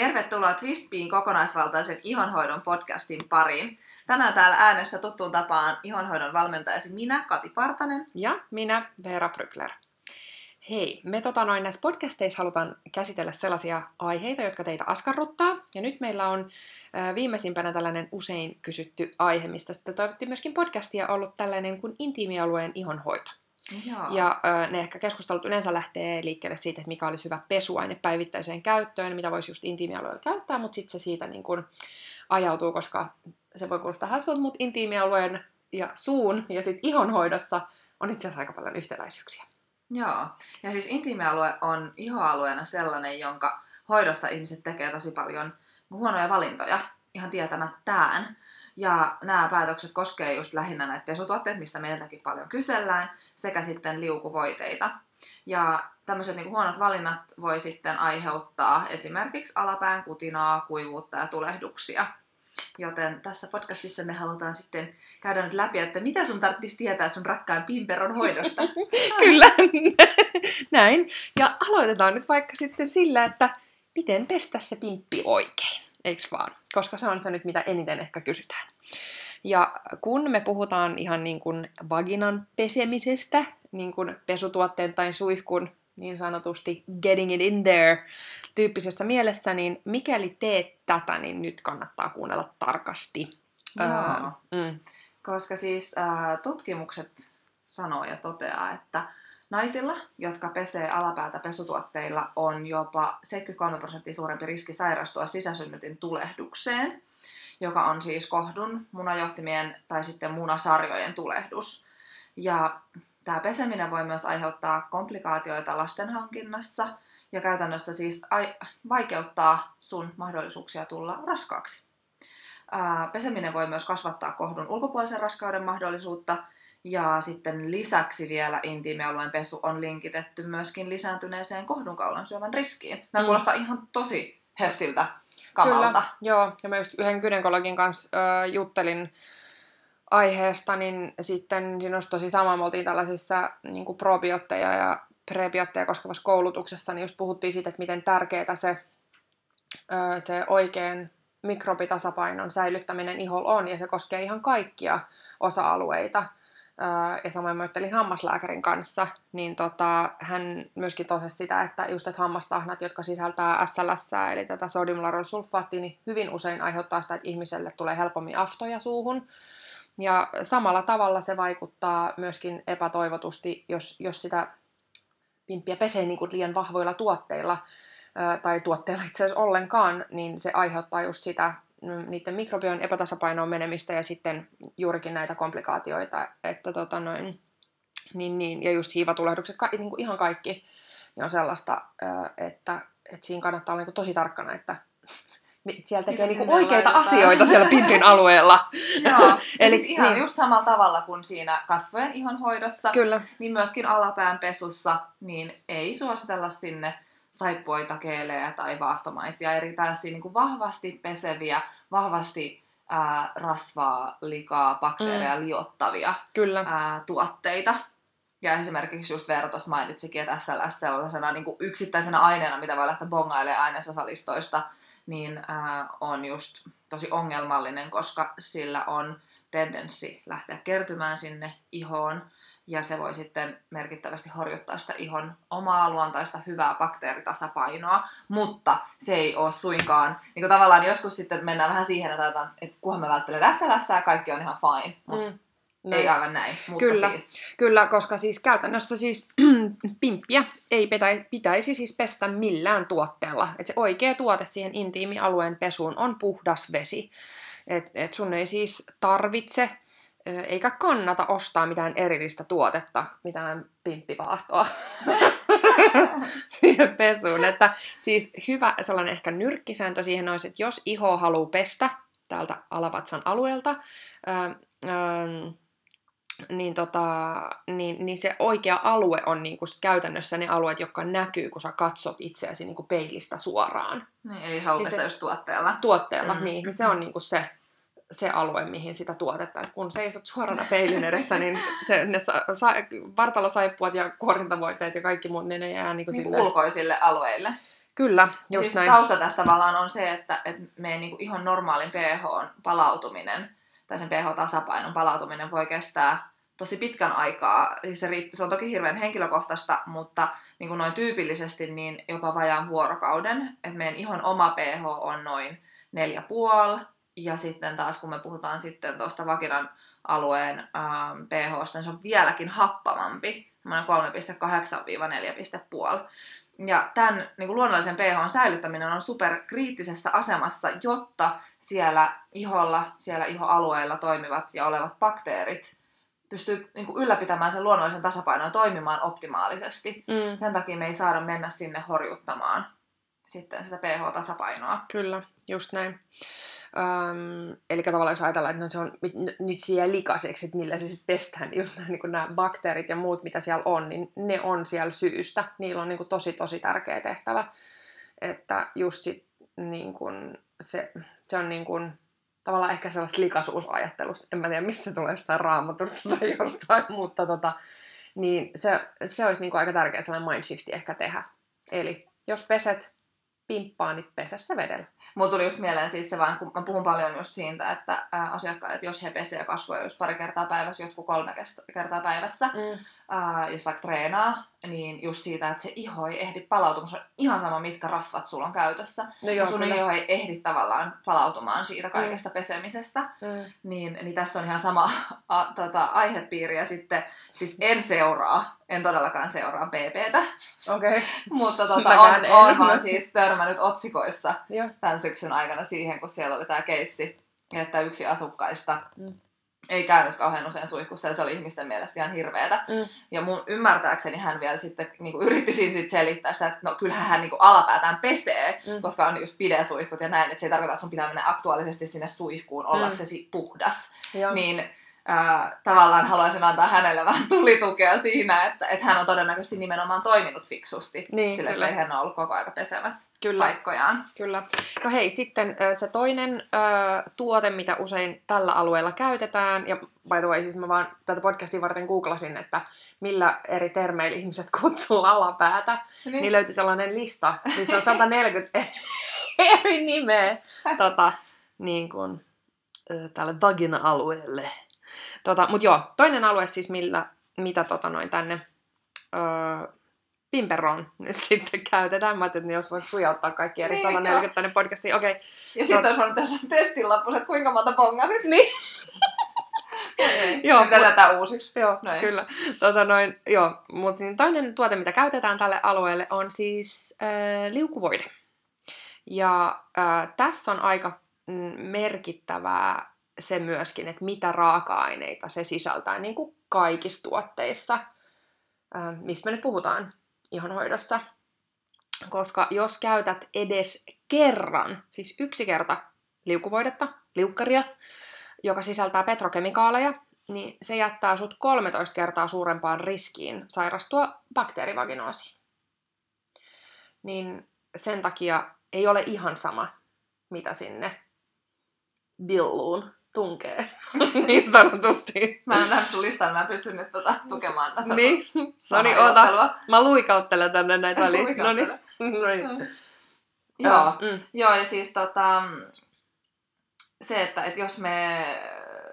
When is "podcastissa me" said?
63.46-64.12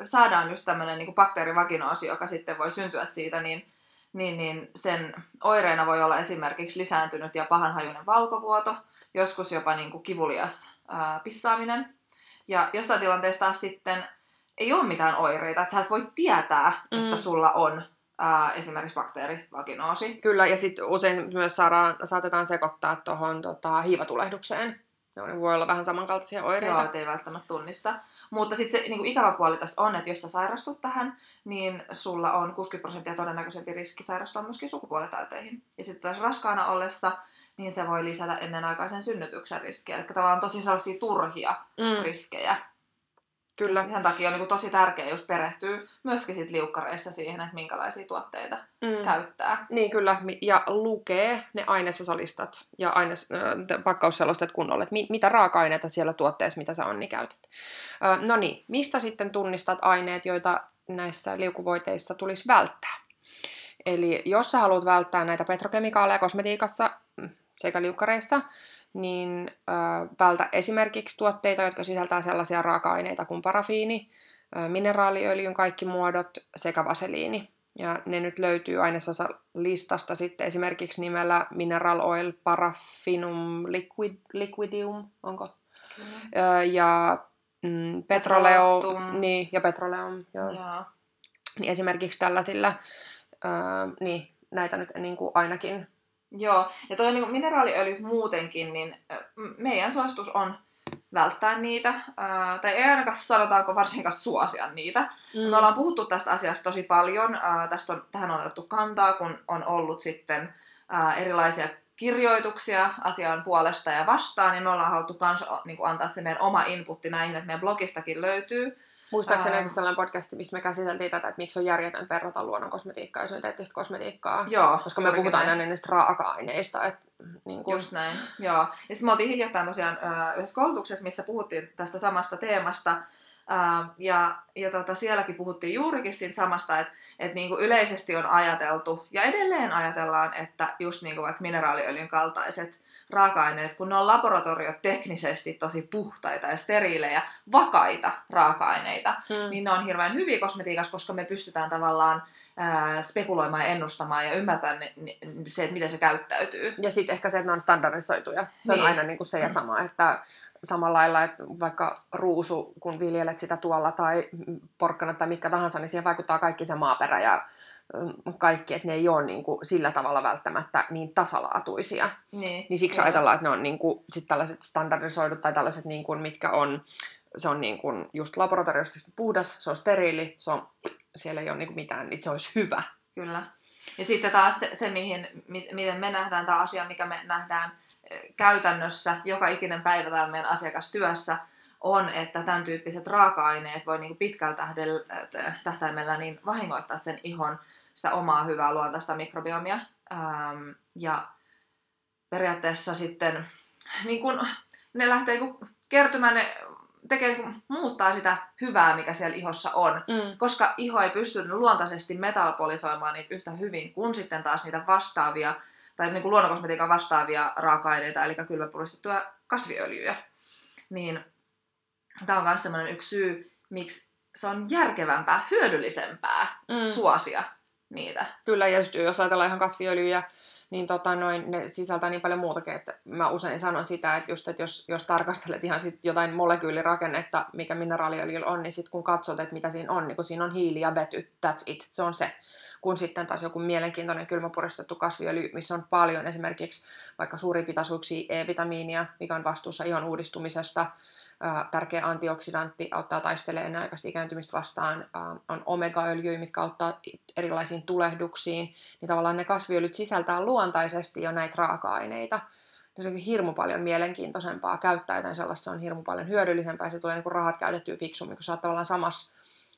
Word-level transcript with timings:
saadaan 0.03 0.49
just 0.51 0.65
tämmöinen 0.65 0.97
niin 0.97 1.15
bakteerivaginoosi, 1.15 2.07
joka 2.07 2.27
sitten 2.27 2.57
voi 2.57 2.71
syntyä 2.71 3.05
siitä, 3.05 3.41
niin, 3.41 3.67
niin, 4.13 4.37
niin 4.37 4.71
sen 4.75 5.15
oireena 5.43 5.85
voi 5.85 6.03
olla 6.03 6.19
esimerkiksi 6.19 6.79
lisääntynyt 6.79 7.35
ja 7.35 7.45
pahanhajuinen 7.45 8.05
valkovuoto, 8.05 8.75
joskus 9.13 9.51
jopa 9.51 9.75
niin 9.75 9.91
kuin 9.91 10.03
kivulias 10.03 10.73
ää, 10.87 11.21
pissaaminen. 11.23 11.96
Ja 12.47 12.69
jossain 12.73 12.99
tilanteessa 12.99 13.45
taas 13.45 13.61
sitten 13.61 14.03
ei 14.57 14.73
ole 14.73 14.83
mitään 14.83 15.15
oireita, 15.15 15.61
että 15.61 15.71
sä 15.71 15.79
et 15.79 15.89
voi 15.89 16.07
tietää, 16.15 16.81
mm. 16.91 17.03
että 17.03 17.17
sulla 17.17 17.51
on 17.51 17.83
ää, 18.17 18.53
esimerkiksi 18.53 18.95
bakteerivaginoosi. 18.95 20.15
Kyllä, 20.15 20.47
ja 20.47 20.57
sitten 20.57 20.85
usein 20.85 21.29
myös 21.33 21.55
saadaan, 21.55 21.95
saatetaan 22.03 22.45
sekoittaa 22.45 22.95
tuohon 22.95 23.41
tota, 23.41 23.81
hiivatulehdukseen. 23.81 24.81
Ne 25.27 25.39
voi 25.39 25.55
olla 25.55 25.67
vähän 25.67 25.85
samankaltaisia 25.85 26.43
oireita. 26.43 26.81
Joo, 26.81 26.91
ei 26.93 27.05
välttämättä 27.05 27.47
tunnista. 27.47 27.95
Mutta 28.29 28.55
sitten 28.55 28.81
se 28.81 28.87
niin 28.87 28.97
kuin 28.97 29.11
ikävä 29.11 29.31
puoli 29.31 29.57
tässä 29.57 29.81
on, 29.81 29.95
että 29.95 30.09
jos 30.09 30.21
sä 30.21 30.29
sairastut 30.29 30.81
tähän, 30.81 31.17
niin 31.45 31.83
sulla 31.91 32.33
on 32.33 32.53
60 32.53 32.81
prosenttia 32.81 33.15
todennäköisempi 33.15 33.73
riski 33.73 34.03
sairastua 34.03 34.41
myöskin 34.41 34.69
sukupuolitauteihin. 34.69 35.63
Ja 35.77 35.83
sitten 35.83 36.01
taas 36.01 36.23
raskaana 36.23 36.65
ollessa, 36.65 37.11
niin 37.57 37.71
se 37.71 37.87
voi 37.87 38.05
lisätä 38.05 38.35
ennenaikaisen 38.37 39.03
synnytyksen 39.03 39.61
riskiä. 39.61 39.95
Eli 39.97 40.03
tavallaan 40.03 40.39
tosi 40.39 40.61
sellaisia 40.61 40.99
turhia 40.99 41.55
Mm, 41.77 42.03
riskejä. 42.03 42.55
kyllä. 43.55 43.79
Ja 43.79 43.87
sen 43.93 44.03
takia 44.03 44.29
on 44.29 44.39
niin 44.39 44.47
tosi 44.47 44.69
tärkeää 44.69 45.09
just 45.09 45.27
perehtyä 45.27 45.79
myöskin 46.03 46.35
sit 46.35 46.51
liukkareissa 46.51 47.11
siihen, 47.11 47.41
että 47.41 47.55
minkälaisia 47.55 48.07
tuotteita 48.07 48.57
Mm. 48.81 49.03
käyttää. 49.03 49.65
Niin 49.69 49.91
kyllä, 49.91 50.21
ja 50.41 50.63
lukee 50.67 51.43
ne 51.53 51.63
ainesosalistat 51.67 52.65
ja 52.77 52.89
aines, 52.89 53.27
äh, 53.31 53.83
pakkausselosteet 53.83 54.51
kunnolla, 54.51 54.83
että 54.83 54.93
mi- 54.93 55.07
mitä 55.09 55.29
raaka-aineita 55.29 55.89
siellä 55.89 56.13
tuotteessa, 56.13 56.59
mitä 56.59 56.73
sä 56.73 56.85
onni 56.85 57.07
käytät. 57.07 57.39
Äh, 58.05 58.19
no 58.27 58.35
niin, 58.37 58.65
mistä 58.67 58.99
sitten 58.99 59.29
tunnistat 59.29 59.79
aineet, 59.81 60.25
joita 60.25 60.61
näissä 60.87 61.37
liukuvoiteissa 61.37 62.13
tulisi 62.15 62.47
välttää? 62.47 62.97
Eli 63.85 64.21
jos 64.25 64.51
sä 64.51 64.59
haluat 64.59 64.85
välttää 64.85 65.25
näitä 65.25 65.43
petrokemikaaleja 65.45 66.19
kosmetiikassa 66.19 66.89
mm, 67.15 67.29
sekä 67.57 67.81
liukkareissa, 67.81 68.41
niin 68.93 69.51
ö, 69.69 69.71
vältä 70.19 70.49
esimerkiksi 70.51 71.17
tuotteita, 71.17 71.61
jotka 71.61 71.83
sisältää 71.83 72.21
sellaisia 72.21 72.61
raaka-aineita 72.61 73.25
kuin 73.25 73.41
parafiini, 73.41 74.09
ö, 74.55 74.69
mineraaliöljyn 74.69 75.53
kaikki 75.53 75.85
muodot 75.85 76.37
sekä 76.55 76.85
vaseliini. 76.85 77.49
Ja 77.79 77.99
ne 78.05 78.19
nyt 78.19 78.39
löytyy 78.39 78.83
ainesosa 78.83 79.29
listasta 79.53 80.15
sitten 80.15 80.47
esimerkiksi 80.47 81.01
nimellä 81.01 81.47
Mineral 81.51 81.99
Oil 81.99 82.33
Paraffinum 82.43 83.63
Liquid, 83.67 84.17
Liquidium, 84.33 85.09
onko? 85.23 85.49
Ö, 86.35 86.63
ja 86.63 87.17
mm, 87.61 88.03
petroleo, 88.03 88.81
niin, 89.19 89.49
ja 89.51 89.61
petroleum, 89.61 90.25
joo. 90.33 90.51
Joo. 90.51 90.83
Niin 91.59 91.71
esimerkiksi 91.71 92.19
tällaisilla, 92.19 92.73
ö, 93.45 93.47
niin 93.99 94.27
näitä 94.51 94.77
nyt 94.77 94.89
niin 94.97 95.17
kuin 95.17 95.31
ainakin 95.33 95.87
Joo, 96.31 96.71
ja 96.89 96.95
toi 96.95 97.13
niin 97.13 97.31
mineraaliöljyt 97.31 97.99
muutenkin, 97.99 98.73
niin 98.73 98.95
meidän 99.57 99.93
suositus 99.93 100.29
on 100.29 100.57
välttää 101.13 101.59
niitä, 101.59 101.93
ää, 102.17 102.59
tai 102.59 102.71
ei 102.71 102.83
ainakaan 102.83 103.17
sanotaanko 103.17 103.75
varsinkaan 103.75 104.13
suosia 104.13 104.71
niitä. 104.71 104.99
Mm. 105.33 105.41
Me 105.41 105.57
ollaan 105.57 105.73
puhuttu 105.73 106.05
tästä 106.05 106.31
asiasta 106.31 106.63
tosi 106.63 106.83
paljon, 106.83 107.35
ää, 107.41 107.67
tästä 107.67 107.93
on, 107.93 108.05
tähän 108.11 108.31
on 108.31 108.39
otettu 108.39 108.63
kantaa, 108.63 109.13
kun 109.13 109.39
on 109.47 109.65
ollut 109.65 109.99
sitten 109.99 110.53
ää, 110.89 111.15
erilaisia 111.15 111.67
kirjoituksia 111.95 112.89
asian 113.03 113.43
puolesta 113.43 113.91
ja 113.91 114.05
vastaan, 114.05 114.51
niin 114.51 114.63
me 114.63 114.69
ollaan 114.69 114.91
haluttu 114.91 115.17
myös 115.21 115.45
niin 115.65 115.77
antaa 115.83 116.07
se 116.07 116.21
meidän 116.21 116.41
oma 116.41 116.63
inputti 116.63 117.09
näihin, 117.09 117.35
että 117.35 117.47
meidän 117.47 117.61
blogistakin 117.61 118.21
löytyy. 118.21 118.77
Muistaakseni 119.11 119.55
Ää. 119.55 119.67
sellainen 119.67 119.95
podcasti, 119.95 120.35
missä 120.35 120.57
me 120.57 120.61
käsiteltiin 120.61 121.11
tätä, 121.11 121.27
että 121.27 121.41
miksi 121.41 121.59
on 121.59 121.65
järjetön 121.65 122.07
verrata 122.09 122.43
luonnon 122.43 122.69
kosmetiikkaa 122.69 123.23
ja 123.23 123.29
synteettistä 123.29 123.73
kosmetiikkaa. 123.73 124.45
Joo, 124.49 124.79
Koska 124.83 125.01
me 125.01 125.11
puhutaan 125.11 125.45
näin. 125.45 125.59
aina 125.59 125.69
niistä 125.69 125.87
raaka-aineista. 125.91 126.85
Että, 126.85 126.99
niin 127.45 127.63
kuin, 127.63 127.73
Just 127.75 127.91
näin, 127.91 128.17
joo. 128.39 128.55
Ja 128.57 128.67
sitten 128.79 129.05
me 129.05 129.11
oltiin 129.11 129.29
hiljattain 129.29 129.67
tosiaan 129.67 129.97
yhdessä 130.37 130.55
koulutuksessa, 130.55 131.03
missä 131.03 131.23
puhuttiin 131.23 131.73
tästä 131.75 131.99
samasta 131.99 132.37
teemasta. 132.37 132.95
Ää, 133.47 133.87
ja 133.97 134.35
ja 134.55 134.71
tota, 134.71 134.95
sielläkin 134.95 135.35
puhuttiin 135.35 135.73
juurikin 135.73 136.13
siitä 136.13 136.35
samasta, 136.35 136.79
että 136.79 136.93
et 137.19 137.33
niinku 137.33 137.57
yleisesti 137.57 138.15
on 138.15 138.25
ajateltu, 138.25 139.07
ja 139.11 139.21
edelleen 139.21 139.73
ajatellaan, 139.73 140.33
että 140.33 140.67
just 140.79 141.01
niinku 141.03 141.21
vaikka 141.21 141.41
mineraaliöljyn 141.41 142.07
kaltaiset 142.07 142.75
raaka-aineet, 143.09 143.73
kun 143.73 143.89
ne 143.89 143.95
on 143.95 144.07
laboratorioteknisesti 144.07 145.53
tosi 145.53 145.87
puhtaita 145.91 146.47
ja 146.47 146.57
steriilejä, 146.57 147.21
vakaita 147.51 148.11
raaka-aineita, 148.29 149.15
mm. 149.29 149.49
niin 149.49 149.63
ne 149.63 149.71
on 149.71 149.85
hirveän 149.85 150.13
hyviä 150.13 150.39
kosmetiikassa, 150.39 150.91
koska 150.91 151.13
me 151.13 151.25
pystytään 151.25 151.69
tavallaan 151.69 152.23
ää, 152.57 153.01
spekuloimaan 153.01 153.63
ja 153.63 153.69
ennustamaan 153.69 154.25
ja 154.25 154.33
ymmärtämään 154.33 154.79
ne, 154.79 154.93
ne, 154.95 155.17
se, 155.45 155.63
että 155.63 155.73
miten 155.73 155.89
se 155.89 155.97
käyttäytyy. 155.97 156.73
Ja 156.81 156.91
sitten 156.91 157.13
ehkä 157.13 157.29
se, 157.29 157.37
että 157.37 157.47
ne 157.47 157.53
on 157.53 157.61
standardisoituja. 157.61 158.45
Se 158.59 158.73
on 158.73 158.79
Niin. 158.79 158.87
aina 158.87 159.03
niin 159.03 159.17
kuin 159.17 159.27
se 159.27 159.39
ja 159.39 159.49
sama, 159.49 159.79
että 159.79 160.19
samalla 160.63 160.97
lailla, 160.97 161.23
että 161.23 161.43
vaikka 161.59 161.99
ruusu, 162.13 162.73
kun 162.79 162.99
viljelet 162.99 163.39
sitä 163.39 163.57
tuolla 163.57 163.91
tai 163.91 164.29
porkkana 164.77 165.13
tai 165.13 165.27
mikä 165.27 165.49
tahansa, 165.49 165.79
niin 165.79 165.89
siihen 165.89 166.03
vaikuttaa 166.03 166.39
kaikki 166.39 166.65
se 166.65 166.75
maaperä 166.75 167.21
ja 167.21 167.45
mm, 167.93 168.33
kaikki, 168.37 168.73
että 168.73 168.87
ne 168.87 168.93
ei 168.93 169.09
ole 169.09 169.25
niin 169.25 169.43
kuin 169.43 169.65
sillä 169.65 169.91
tavalla 169.91 170.23
välttämättä 170.23 170.85
niin 170.89 171.13
tasalaatuisia. 171.13 172.09
Niin, 172.31 172.65
Niin 172.69 172.79
siksi 172.79 172.95
Kyllä. 172.99 173.05
ajatellaan, 173.05 173.35
että 173.35 173.43
ne 173.43 173.49
on 173.49 173.63
niin 173.63 173.79
kuin, 173.79 174.03
sit 174.11 174.27
tällaiset 174.27 174.61
standardisoidut 174.61 175.41
tai 175.41 175.53
tällaiset, 175.53 175.85
niin 175.85 176.03
kuin, 176.03 176.19
mitkä 176.21 176.49
on, 176.49 176.81
se 177.37 177.49
on 177.49 177.61
niin 177.61 177.77
kuin 177.77 178.09
just 178.13 178.37
laboratoriosta 178.37 178.99
puhdas, 179.15 179.63
se 179.63 179.69
on 179.69 179.77
steriili, 179.77 180.35
se 180.39 180.51
on, 180.51 180.67
siellä 181.15 181.41
ei 181.41 181.49
ole 181.49 181.57
niin 181.57 181.67
kuin 181.67 181.75
mitään, 181.75 182.09
niin 182.09 182.21
se 182.21 182.29
olisi 182.29 182.51
hyvä. 182.55 182.83
Kyllä. 183.15 183.43
Ja 183.97 184.05
sitten 184.05 184.31
taas 184.31 184.59
se, 184.59 184.69
se 184.73 184.89
mihin, 184.89 185.27
mi, 185.47 185.67
miten 185.71 185.99
me 185.99 186.11
nähdään 186.11 186.45
tämä 186.45 186.59
asia, 186.59 186.85
mikä 186.85 187.05
me 187.05 187.19
nähdään 187.23 187.71
eh, 188.09 188.21
käytännössä 188.35 189.17
joka 189.25 189.47
ikinen 189.47 189.81
päivä 189.81 190.09
täällä 190.09 190.31
meidän 190.31 190.49
asiakastyössä, 190.49 191.37
on, 191.81 192.09
että 192.09 192.43
tämän 192.43 192.63
tyyppiset 192.63 193.07
raaka-aineet 193.07 193.85
voi 193.85 193.99
niin 193.99 194.17
pitkällä 194.17 194.55
tähtäimellä 195.63 196.17
niin 196.17 196.39
vahingoittaa 196.45 196.97
sen 196.97 197.19
ihon 197.23 197.59
sitä 197.93 198.11
omaa 198.11 198.43
hyvää 198.43 198.73
luontaista 198.73 199.15
mikrobiomia. 199.15 199.79
Ähm, 200.11 200.69
ja 200.95 201.27
periaatteessa 202.29 202.95
sitten 202.95 203.47
niin 204.05 204.21
kun, 204.21 204.47
ne 204.93 205.09
lähtee 205.09 205.39
niin 205.39 205.55
kun 205.55 205.69
kertymään, 205.89 206.33
ne 206.33 206.57
tekee, 207.07 207.27
niin 207.27 207.41
kun, 207.41 207.63
muuttaa 207.67 208.13
sitä 208.13 208.37
hyvää, 208.61 208.95
mikä 208.95 209.13
siellä 209.13 209.35
ihossa 209.35 209.71
on 209.73 209.93
Mm. 210.07 210.37
koska 210.37 210.73
iho 210.77 210.99
ei 211.01 211.09
pysty 211.09 211.47
luontaisesti 211.49 212.17
metabolisoimaan 212.17 213.13
niitä 213.13 213.35
yhtä 213.35 213.51
hyvin 213.51 213.93
kuin 213.93 214.15
sitten 214.15 214.43
taas 214.43 214.63
niitä 214.63 214.83
vastaavia, 214.87 215.55
tai 215.95 216.11
niin 216.11 216.21
kuin 216.21 216.31
luonnonkosmetiikan 216.31 216.89
vastaavia 216.89 217.53
raaka-aineita, 217.55 218.23
eli 218.25 218.35
kylmäpuristettuja 218.35 219.25
kasviöljyjä. 219.47 220.15
Niin 220.89 221.19
tämä 222.25 222.37
on 222.39 222.43
myös 222.45 222.63
sellainen 222.63 222.93
yksi 222.93 223.09
syy, 223.09 223.51
miksi 223.69 224.11
se 224.35 224.47
on 224.47 224.65
järkevämpää, 224.69 225.47
hyödyllisempää 225.51 226.47
Mm. 226.67 226.87
suosia 226.87 227.43
niitä. 227.89 228.25
Kyllä, 228.45 228.67
ja 228.67 228.77
just 228.79 228.93
jos 228.93 229.19
ajatellaan 229.19 229.47
ihan 229.47 229.59
kasviöljyjä, 229.59 230.23
niin 230.69 230.87
tota, 230.87 231.15
noin, 231.15 231.51
ne 231.51 231.67
sisältää 231.67 232.09
niin 232.09 232.21
paljon 232.21 232.39
muutakin, 232.39 232.73
että 232.73 232.97
mä 233.05 233.29
usein 233.29 233.59
sanon 233.59 233.85
sitä, 233.85 234.17
että, 234.17 234.31
just, 234.31 234.47
että 234.47 234.63
jos, 234.63 234.85
jos 234.87 235.07
tarkastelet 235.07 235.63
ihan 235.63 235.79
sit 235.79 235.99
jotain 236.05 236.33
molekyylirakennetta, 236.33 237.45
mikä 237.53 237.75
mineraaliöljyllä 237.75 238.45
on, 238.45 238.63
niin 238.63 238.73
sitten 238.73 238.91
kun 238.91 239.03
katsot, 239.03 239.39
että 239.39 239.53
mitä 239.53 239.69
siinä 239.69 239.93
on, 239.93 240.07
niin 240.07 240.15
kun 240.15 240.25
siinä 240.25 240.43
on 240.43 240.53
hiili 240.53 240.79
ja 240.79 240.95
vety, 240.95 241.31
that's 241.45 241.63
it, 241.65 241.87
se 241.91 242.03
on 242.03 242.13
se. 242.13 242.31
Kun 242.81 242.97
sitten 242.97 243.27
taas 243.27 243.43
joku 243.43 243.59
mielenkiintoinen 243.59 244.27
kylmäpuristettu 244.27 244.95
kasviöljy, 244.95 245.49
missä 245.53 245.75
on 245.75 245.83
paljon 245.89 246.27
esimerkiksi 246.27 246.87
vaikka 247.17 247.37
suuripitaisuuksia 247.37 248.25
E-vitamiinia, 248.29 249.05
mikä 249.19 249.35
on 249.35 249.43
vastuussa 249.43 249.83
ihon 249.83 250.03
uudistumisesta, 250.03 250.85
tärkeä 251.71 252.07
antioksidantti, 252.07 252.89
auttaa 252.91 253.21
taistelemaan 253.21 253.65
ennenaikaista 253.65 254.07
ikääntymistä 254.07 254.57
vastaan, 254.57 255.05
on 255.49 255.63
omega-öljyjä, 255.65 256.39
mitkä 256.39 256.61
auttaa 256.61 256.99
erilaisiin 257.37 257.83
tulehduksiin, 257.83 258.73
niin 259.01 259.07
tavallaan 259.07 259.37
ne 259.37 259.45
kasviöljyt 259.45 259.93
sisältää 259.93 260.41
luontaisesti 260.41 261.21
jo 261.21 261.31
näitä 261.31 261.53
raaka-aineita. 261.57 262.39
Se 263.01 263.07
on 263.07 263.15
hirmu 263.15 263.53
paljon 263.53 263.81
mielenkiintoisempaa 263.81 264.77
käyttää 264.77 265.17
jotain 265.17 265.35
sellaista, 265.35 265.63
se 265.63 265.69
on 265.69 265.79
hirmu 265.79 266.03
paljon 266.03 266.27
hyödyllisempää, 266.27 266.87
ja 266.87 266.91
se 266.91 266.99
tulee 266.99 267.15
niin 267.15 267.23
kuin 267.23 267.33
rahat 267.33 267.57
käytettyä 267.57 267.97
fiksummin, 267.97 268.37
kun 268.37 268.43
sä 268.43 268.51
oot 268.51 268.61
tavallaan 268.61 268.85
samassa 268.85 269.33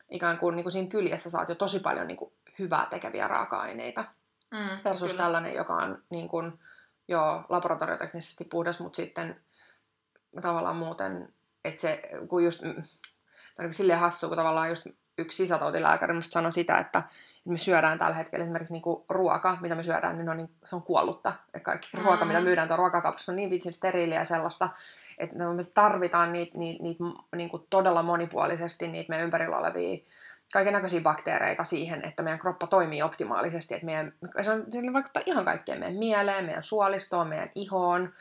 ikään 0.10 0.38
kuin, 0.38 0.56
niin 0.56 0.64
kuin 0.64 0.74
siinä 0.74 0.90
kyljessä 0.90 1.30
saat 1.30 1.50
jo 1.50 1.56
tosi 1.56 1.80
paljon 1.80 2.08
niin 2.08 2.18
kuin 2.18 2.32
hyvää 2.60 2.88
tekeviä 2.90 3.28
raaka-aineita. 3.28 4.06
Mm, 4.52 4.78
Versus 4.86 5.12
kyllä. 5.12 5.24
tällainen, 5.24 5.54
joka 5.54 5.76
on 5.76 6.02
niin 6.10 6.28
kuin, 6.28 6.60
joo, 7.08 7.44
laboratorioteknisesti 7.50 8.44
puhdas, 8.44 8.80
mutta 8.80 8.96
sitten 8.96 9.40
tavallaan 10.42 10.76
muuten, 10.76 11.34
että 11.66 11.82
se, 11.82 12.02
kun 12.28 12.44
just, 12.44 12.62
mm, 12.62 12.84
tämä 13.56 13.68
on 13.68 13.74
silleen 13.74 14.00
hassu, 14.00 14.28
kun 14.28 14.38
tavallaan 14.38 14.70
just 14.70 14.88
yksi 15.18 15.38
sisätautilääkäri 15.38 16.14
musta 16.14 16.32
sanoi 16.34 16.52
sitä, 16.52 16.78
että 16.78 17.04
me 17.46 17.58
syödään 17.58 18.00
tällä 18.00 18.16
hetkellä 18.16 18.44
esimerkiksi 18.44 18.74
niinku 18.74 19.06
ruoka, 19.10 19.58
mitä 19.62 19.76
me 19.76 19.84
syödään, 19.84 20.18
niin 20.18 20.30
on, 20.30 20.38
niin, 20.38 20.50
se 20.66 20.76
on 20.76 20.82
kuollutta. 20.82 21.34
Ja 21.54 21.60
kaikki 21.60 21.98
Mm. 21.98 22.04
ruoka, 22.04 22.26
mitä 22.26 22.42
myydään 22.42 22.68
tuolla 22.68 22.82
ruokakaupassa, 22.82 23.32
on 23.32 23.36
niin 23.36 23.50
vitsin 23.50 23.74
steriiliä 23.74 24.20
ja 24.20 24.26
sellaista, 24.26 24.70
että 25.18 25.36
me- 25.38 25.64
tarvitaan 25.64 26.32
niitä, 26.32 26.58
niitä, 26.58 26.84
niitä 26.84 27.04
niinku 27.36 27.68
todella 27.70 28.04
monipuolisesti, 28.04 28.88
niitä 28.88 29.10
meidän 29.10 29.24
ympärillä 29.24 29.58
olevia 29.58 29.98
kaiken 30.54 30.74
näköisiä 30.74 31.02
bakteereita 31.02 31.64
siihen, 31.64 32.06
että 32.06 32.24
meidän 32.24 32.40
kroppa 32.40 32.68
toimii 32.68 33.02
optimaalisesti. 33.04 33.74
Että 33.74 33.86
meidän, 33.86 34.14
se, 34.42 34.52
on, 34.52 34.66
se 34.72 34.94
vaikuttaa 34.94 35.24
ihan 35.26 35.46
kaikkeen 35.46 35.80
meidän 35.80 35.98
mieleen, 35.98 36.46
meidän 36.46 36.64
suolistoon, 36.64 37.28
meidän 37.28 37.52
ihoon, 37.56 38.14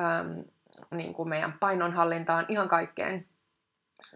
äm, 0.00 0.44
niin 0.90 1.14
kuin 1.14 1.28
meidän 1.28 1.52
painonhallintaan, 1.60 2.46
ihan 2.48 2.68
kaikkeen. 2.68 3.26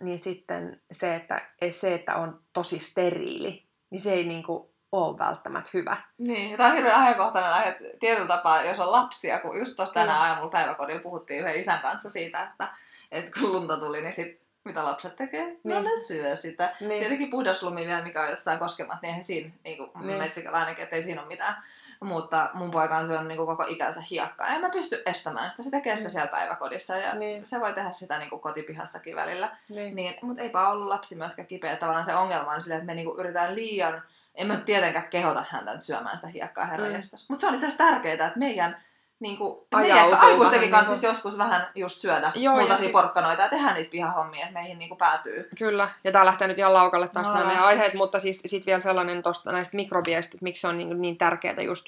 Niin 0.00 0.18
sitten 0.18 0.80
se, 0.92 1.14
että, 1.14 1.40
se, 1.73 1.94
että 1.94 2.16
on 2.16 2.40
tosi 2.52 2.78
steriili, 2.78 3.66
niin 3.90 4.00
se 4.00 4.12
ei 4.12 4.25
niin 4.25 4.42
kuin 4.42 4.68
ole 4.92 5.18
välttämättä 5.18 5.70
hyvä. 5.75 5.96
Niin, 6.18 6.56
tämä 6.56 6.68
on 6.68 6.75
hirveän 6.75 7.00
ajankohtainen 7.00 7.52
aihe 7.52 7.78
tietyllä 8.00 8.28
tapaa, 8.28 8.62
jos 8.62 8.80
on 8.80 8.92
lapsia, 8.92 9.38
kun 9.38 9.58
just 9.58 9.76
tuossa 9.76 9.94
tänään 9.94 10.18
Kyllä. 10.18 10.28
aamulla 10.28 10.50
päiväkodilla 10.50 11.02
puhuttiin 11.02 11.40
yhden 11.40 11.61
isän 11.61 11.80
kanssa 11.80 12.11
siitä, 12.11 12.42
että, 12.42 12.68
että 13.12 13.40
kun 13.40 13.52
lunta 13.52 13.76
tuli, 13.76 14.00
niin 14.00 14.14
sit, 14.14 14.43
mitä 14.64 14.85
lapset 14.85 15.16
tekee? 15.16 15.44
Niin. 15.44 15.61
No 15.64 15.75
Niin. 15.80 15.85
ne 15.85 15.99
syö 16.06 16.37
sitä. 16.37 16.71
Niin. 16.80 17.00
Tietenkin 17.00 17.30
puhdaslumi 17.30 17.87
vielä, 17.87 18.02
mikä 18.02 18.23
on 18.23 18.30
jossain 18.30 18.59
koskemat, 18.59 19.02
niin 19.02 19.09
eihän 19.09 19.25
siinä 19.25 19.50
niin 19.64 19.76
kuin 19.76 19.90
Niin. 20.06 20.18
metsikäläinenkin, 20.18 20.85
ettei 20.85 21.02
siinä 21.02 21.21
ole 21.21 21.28
mitään. 21.28 21.54
Mutta 22.00 22.50
mun 22.54 22.71
poika 22.71 22.97
on 22.97 23.06
syönyt 23.06 23.26
niin 23.28 23.37
kuin 23.37 23.47
koko 23.47 23.64
ikänsä 23.68 24.00
hiekkaa. 24.11 24.47
En 24.49 24.61
mä 24.61 24.71
pysty 24.71 25.02
estämään 25.06 25.50
sitä. 25.50 25.62
Se 25.62 25.71
tekee 25.71 25.97
sitä 25.97 26.09
Mm. 26.09 26.12
siellä 26.12 26.30
päiväkodissa 26.30 26.97
ja 26.97 27.14
Niin. 27.14 27.47
se 27.47 27.61
voi 27.61 27.73
tehdä 27.75 27.92
sitä 27.92 28.18
niin 28.18 28.30
kuin 28.30 28.40
kotipihassakin 28.40 29.16
välillä. 29.16 29.56
Niin. 29.68 29.97
Niin, 29.97 30.14
mutta 30.23 30.42
eipä 30.42 30.68
ollut 30.68 30.88
lapsi 30.88 31.14
myöskään 31.16 31.49
kipeä. 31.49 31.76
Tavallaan 31.76 32.04
se 32.04 32.14
ongelma 32.14 32.52
on 32.52 32.62
sillä, 32.62 32.76
että 32.76 32.87
me 32.87 32.94
niinku 32.94 33.14
yritetään 33.21 33.54
liian, 33.54 34.02
en 34.35 34.47
mä 34.47 34.56
tietenkään 34.56 35.09
kehota 35.09 35.44
häntä 35.49 35.73
nyt 35.73 35.83
syömään 35.83 36.16
sitä 36.18 36.28
hiekkaa 36.28 36.64
herran 36.64 36.88
Mm. 36.88 36.94
mm. 36.97 37.02
Mutta 37.28 37.40
se 37.40 37.47
on 37.47 37.54
itse 37.54 37.66
asiassa 37.66 37.85
tärkeää, 37.85 38.14
että 38.14 38.33
meidän 38.38 38.83
niinku, 39.21 39.66
Ajautuu 39.73 40.11
meidän 40.11 40.21
aikuistenkin 40.28 40.71
kanssa 40.71 40.90
niinku- 40.92 41.06
joskus 41.06 41.38
vähän 41.38 41.66
just 41.75 42.00
syödä 42.00 42.33
Joo, 42.35 42.56
multaisia 42.56 42.85
sit- 42.85 42.92
porkkanoita 42.92 43.42
ja 43.42 43.49
tehdä 43.49 43.75
niitä 43.75 43.90
pihahommia, 43.90 44.40
että 44.47 44.52
meihin 44.61 44.78
niinku 44.78 44.97
päätyy. 44.97 45.49
Kyllä, 45.59 45.88
ja 46.04 46.12
tää 46.12 46.26
lähtee 46.26 46.49
nyt 46.49 46.59
ihan 46.59 46.75
laukalle 46.75 47.09
taas 47.09 47.26
No 47.26 47.35
nämä 47.35 47.47
meidän 47.47 47.64
aiheet, 47.64 47.94
mutta 47.94 48.21
siis 48.21 48.42
sit 48.47 48.66
vielä 48.66 48.80
sellainen 48.80 49.23
tosta 49.23 49.52
näistä 49.52 49.76
mikrobiestä, 49.76 50.30
että 50.35 50.44
miksi 50.44 50.61
se 50.61 50.68
on 50.68 50.76
niin, 50.76 51.02
niin 51.02 51.16
tärkeää 51.16 51.62
just 51.62 51.87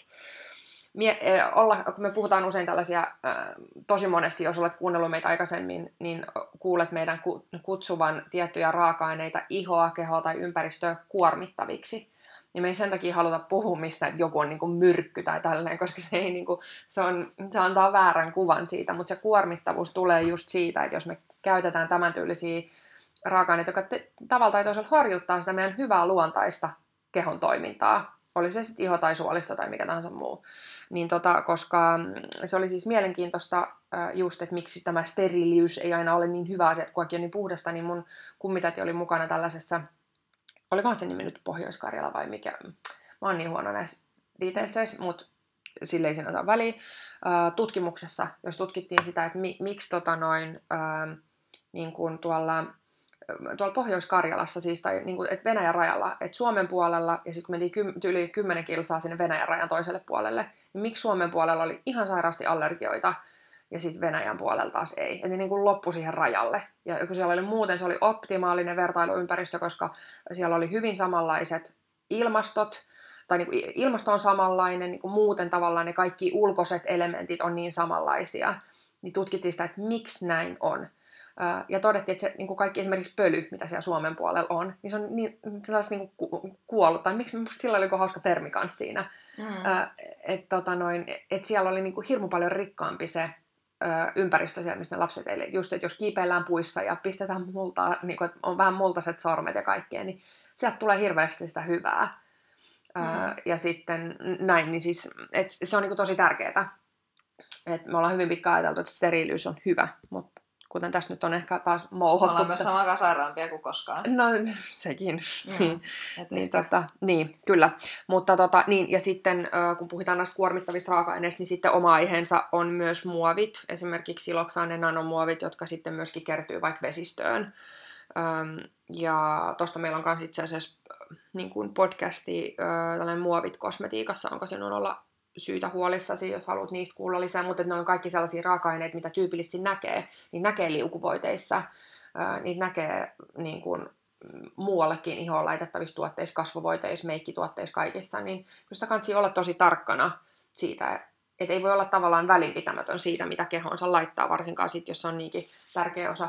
mie- 0.96 1.18
eh, 1.20 1.42
olla, 1.54 1.76
kun 1.76 1.94
me 2.02 2.10
puhutaan 2.10 2.44
usein 2.44 2.66
tällaisia, 2.66 3.06
tosi 3.86 4.06
monesti, 4.08 4.44
jos 4.44 4.58
olet 4.58 4.76
kuunnellut 4.76 5.10
meitä 5.10 5.28
aikaisemmin, 5.28 5.92
niin 5.98 6.26
kuulet 6.58 6.92
meidän 6.92 7.20
ku- 7.20 7.46
kutsuvan 7.62 8.22
tiettyjä 8.30 8.72
raaka-aineita 8.72 9.40
ihoa, 9.48 9.90
kehoa 9.90 10.22
tai 10.22 10.34
ympäristöä 10.36 10.96
kuormittaviksi. 11.08 12.15
Niin 12.56 12.62
me 12.62 12.68
ei 12.68 12.74
sen 12.74 12.90
takia 12.90 13.14
haluta 13.14 13.38
puhua 13.38 13.78
mistä, 13.78 14.12
joku 14.16 14.38
on 14.38 14.48
niin 14.48 14.58
kuin 14.58 14.72
myrkky 14.72 15.22
tai 15.22 15.40
tällainen, 15.40 15.78
koska 15.78 16.00
se, 16.00 16.16
ei, 16.16 16.30
niin 16.30 16.46
kuin, 16.46 16.60
se, 16.88 17.00
on, 17.00 17.32
se 17.52 17.58
antaa 17.58 17.92
väärän 17.92 18.32
kuvan 18.32 18.66
siitä, 18.66 18.92
mutta 18.92 19.14
se 19.14 19.20
kuormittavuus 19.20 19.94
tulee 19.94 20.22
just 20.22 20.48
siitä, 20.48 20.84
että 20.84 20.96
jos 20.96 21.06
me 21.06 21.18
käytetään 21.42 21.88
tämän 21.88 22.12
tyylisiä 22.12 22.62
raaka-aineita, 23.24 23.68
jotka 23.68 23.82
te, 23.82 24.10
tavalla 24.28 24.52
tai 24.52 24.64
toisella 24.64 24.88
horjuttaa 24.90 25.40
sitä 25.40 25.52
meidän 25.52 25.78
hyvää 25.78 26.06
luontaista 26.06 26.70
kehon 27.12 27.40
toimintaa, 27.40 28.18
oli 28.34 28.52
se 28.52 28.62
sitten 28.62 28.84
iho 28.84 28.98
tai 28.98 29.16
suolisto 29.16 29.56
tai 29.56 29.68
mikä 29.68 29.86
tahansa 29.86 30.10
muu. 30.10 30.44
Niin 30.90 31.08
tota, 31.08 31.42
koska 31.42 31.98
mm, 31.98 32.14
se 32.44 32.56
oli 32.56 32.68
siis 32.68 32.86
mielenkiintoista 32.86 33.68
just, 34.14 34.42
että 34.42 34.54
miksi 34.54 34.84
tämä 34.84 35.04
steriliys 35.04 35.78
ei 35.78 35.92
aina 35.92 36.14
ole 36.14 36.26
niin 36.26 36.48
hyvä 36.48 36.68
asia, 36.68 36.82
että 36.82 36.94
kun 36.94 37.06
on 37.12 37.20
niin 37.20 37.30
puhdasta, 37.30 37.72
niin 37.72 37.84
mun 37.84 38.04
kummitäti 38.38 38.80
oli 38.80 38.92
mukana 38.92 39.28
tällaisessa, 39.28 39.80
olikohan 40.70 40.96
se 40.96 41.06
nimi 41.06 41.24
nyt 41.24 41.40
Pohjois-Karjala 41.44 42.12
vai 42.12 42.26
mikä, 42.26 42.58
mä 43.20 43.28
oon 43.28 43.38
niin 43.38 43.50
huono 43.50 43.72
näissä 43.72 44.06
detailseissä, 44.40 45.02
mutta 45.02 45.26
sille 45.84 46.08
ei 46.08 46.14
siinä 46.14 46.30
ole 46.30 46.46
väliä, 46.46 46.74
tutkimuksessa, 47.56 48.26
jos 48.42 48.56
tutkittiin 48.56 49.04
sitä, 49.04 49.24
että 49.24 49.38
mi, 49.38 49.56
miksi 49.60 49.88
tota 49.88 50.16
noin, 50.16 50.60
niin 51.72 51.92
kuin 51.92 52.18
tuolla 52.18 52.64
tuolla 53.56 53.74
Pohjois-Karjalassa, 53.74 54.60
siis, 54.60 54.82
tai 54.82 55.04
niin 55.04 55.16
kuin, 55.16 55.32
että 55.32 55.50
Venäjän 55.50 55.74
rajalla, 55.74 56.16
että 56.20 56.36
Suomen 56.36 56.68
puolella, 56.68 57.20
ja 57.24 57.32
sitten 57.32 57.52
mentiin 57.52 57.94
yli 58.04 58.28
10 58.28 58.64
kilsaa 58.64 59.00
sinne 59.00 59.18
Venäjän 59.18 59.48
rajan 59.48 59.68
toiselle 59.68 60.00
puolelle, 60.06 60.50
niin 60.72 60.82
miksi 60.82 61.00
Suomen 61.00 61.30
puolella 61.30 61.62
oli 61.62 61.82
ihan 61.86 62.06
sairaasti 62.06 62.46
allergioita, 62.46 63.14
ja 63.70 63.80
sitten 63.80 64.00
Venäjän 64.00 64.36
puolella 64.36 64.70
taas 64.70 64.94
ei. 64.96 65.22
Ne 65.24 65.36
niin 65.36 65.48
kuin 65.48 65.64
loppui 65.64 65.92
siihen 65.92 66.14
rajalle. 66.14 66.62
Ja 66.84 67.06
kun 67.06 67.16
siellä 67.16 67.32
oli 67.32 67.42
muuten, 67.42 67.78
se 67.78 67.84
oli 67.84 67.98
optimaalinen 68.00 68.76
vertailuympäristö, 68.76 69.58
koska 69.58 69.94
siellä 70.34 70.56
oli 70.56 70.70
hyvin 70.70 70.96
samanlaiset 70.96 71.74
ilmastot, 72.10 72.84
tai 73.28 73.38
niin 73.38 73.46
kuin 73.46 73.62
ilmasto 73.74 74.12
on 74.12 74.18
samanlainen, 74.18 74.90
niin 74.90 75.00
kuin 75.00 75.12
muuten 75.12 75.50
tavallaan 75.50 75.86
ne 75.86 75.92
kaikki 75.92 76.30
ulkoiset 76.34 76.82
elementit 76.86 77.40
on 77.40 77.54
niin 77.54 77.72
samanlaisia. 77.72 78.54
Niin 79.02 79.12
tutkittiin 79.12 79.52
sitä, 79.52 79.64
että 79.64 79.80
miksi 79.80 80.26
näin 80.26 80.56
on. 80.60 80.86
Ja 81.68 81.80
todettiin, 81.80 82.12
että 82.12 82.28
se 82.28 82.34
niin 82.38 82.46
kuin 82.46 82.56
kaikki 82.56 82.80
esimerkiksi 82.80 83.14
pöly, 83.16 83.48
mitä 83.50 83.66
siellä 83.66 83.80
Suomen 83.80 84.16
puolella 84.16 84.46
on, 84.50 84.74
niin 84.82 84.90
se 84.90 84.96
on 84.96 85.16
niin, 85.16 85.38
niin 85.90 86.12
kuin 86.16 86.58
kuollut. 86.66 87.02
Tai 87.02 87.14
miksi 87.14 87.36
sillä 87.52 87.78
oli 87.78 87.88
hauska 87.88 88.20
termi 88.20 88.50
kanssa 88.50 88.78
siinä. 88.78 89.10
Mm. 89.38 89.46
Että 90.28 90.56
tota 90.56 90.74
noin, 90.74 91.06
et 91.30 91.44
siellä 91.44 91.70
oli 91.70 91.82
niin 91.82 91.94
kuin 91.94 92.06
hirmu 92.06 92.28
paljon 92.28 92.52
rikkaampi 92.52 93.06
se 93.06 93.30
ympäristö 94.14 94.62
siellä, 94.62 94.78
nyt 94.78 94.90
ne 94.90 94.96
lapset 94.96 95.26
eilen. 95.26 95.52
Just, 95.52 95.72
että 95.72 95.84
jos 95.84 95.98
kiipeillään 95.98 96.44
puissa 96.44 96.82
ja 96.82 96.96
pistetään 96.96 97.52
multaa, 97.52 97.96
niin 98.02 98.16
kuin, 98.16 98.26
että 98.26 98.38
on 98.42 98.58
vähän 98.58 98.74
multaiset 98.74 99.20
sormet 99.20 99.54
ja 99.54 99.62
kaikkea, 99.62 100.04
niin 100.04 100.20
sieltä 100.54 100.76
tulee 100.76 100.98
hirveästi 100.98 101.48
sitä 101.48 101.60
hyvää. 101.60 102.18
Mm. 102.94 103.02
Ja 103.44 103.58
sitten 103.58 104.16
näin, 104.40 104.70
niin 104.72 104.82
siis, 104.82 105.08
et 105.32 105.46
se 105.50 105.76
on 105.76 105.82
niin 105.82 105.90
kuin 105.90 105.96
tosi 105.96 106.16
tärkeää. 106.16 106.76
Et 107.66 107.86
me 107.86 107.96
ollaan 107.96 108.12
hyvin 108.12 108.28
pitkään 108.28 108.56
ajateltu, 108.56 108.80
että 108.80 108.92
steriilyys 108.92 109.46
on 109.46 109.54
hyvä, 109.66 109.88
mutta 110.10 110.35
kuten 110.76 110.92
tässä 110.92 111.14
nyt 111.14 111.24
on 111.24 111.34
ehkä 111.34 111.58
taas 111.58 111.86
mouhottu. 111.90 112.30
Ollaan 112.30 112.46
myös 112.46 112.60
samankaan 112.60 112.98
sairaampia 112.98 113.48
kuin 113.48 113.62
koskaan. 113.62 114.16
No, 114.16 114.24
sekin. 114.76 115.20
Mm, 115.58 115.80
niin, 116.30 116.50
tota, 116.50 116.84
niin, 117.00 117.36
kyllä. 117.46 117.70
Mutta 118.06 118.36
tota, 118.36 118.64
niin, 118.66 118.90
ja 118.90 119.00
sitten 119.00 119.48
kun 119.78 119.88
puhutaan 119.88 120.18
näistä 120.18 120.36
kuormittavista 120.36 120.92
raaka-aineista, 120.92 121.40
niin 121.40 121.46
sitten 121.46 121.72
oma 121.72 121.94
aiheensa 121.94 122.44
on 122.52 122.68
myös 122.68 123.04
muovit, 123.04 123.64
esimerkiksi 123.68 124.24
siloksaan 124.24 124.80
nanomuovit, 124.80 125.42
jotka 125.42 125.66
sitten 125.66 125.92
myöskin 125.94 126.24
kertyy 126.24 126.60
vaikka 126.60 126.82
vesistöön. 126.82 127.52
ja 128.92 129.54
tuosta 129.58 129.78
meillä 129.78 129.98
on 129.98 130.04
myös 130.06 130.20
itse 130.20 130.42
asiassa 130.42 130.78
niin 131.36 131.50
kuin 131.50 131.74
podcasti, 131.74 132.56
tällainen 132.98 133.22
muovit 133.22 133.56
kosmetiikassa, 133.56 134.28
onko 134.32 134.46
sinun 134.46 134.72
olla 134.72 135.05
syytä 135.36 135.68
huolissasi, 135.68 136.30
jos 136.30 136.46
haluat 136.46 136.70
niistä 136.70 136.96
kuulla 136.96 137.20
lisää, 137.20 137.42
mutta 137.42 137.64
ne 137.64 137.74
on 137.74 137.84
kaikki 137.84 138.10
sellaisia 138.10 138.42
raaka-aineita, 138.42 138.94
mitä 138.94 139.10
tyypillisesti 139.10 139.58
näkee, 139.58 140.08
niin 140.32 140.42
näkee 140.42 140.72
liukuvoiteissa, 140.72 141.62
niitä 142.42 142.64
näkee 142.64 143.12
niin 143.36 143.62
kuin, 143.62 143.88
muuallekin 144.56 145.18
ihoon 145.18 145.44
laitettavissa 145.44 145.96
tuotteissa, 145.96 146.34
kasvovoiteissa, 146.34 147.06
meikkituotteissa, 147.06 147.74
kaikissa, 147.74 148.20
niin 148.20 148.46
sitä 148.72 148.86
kansi 148.86 149.14
olla 149.14 149.28
tosi 149.28 149.54
tarkkana 149.54 150.18
siitä, 150.52 151.08
että 151.40 151.54
ei 151.54 151.62
voi 151.62 151.72
olla 151.72 151.84
tavallaan 151.84 152.28
välinpitämätön 152.28 152.98
siitä, 152.98 153.26
mitä 153.26 153.44
kehonsa 153.44 153.92
laittaa, 153.92 154.28
varsinkaan 154.28 154.68
sitten, 154.70 154.90
jos 154.90 155.02
se 155.02 155.08
on 155.08 155.18
niinkin 155.18 155.48
tärkeä 155.74 156.10
osa 156.10 156.28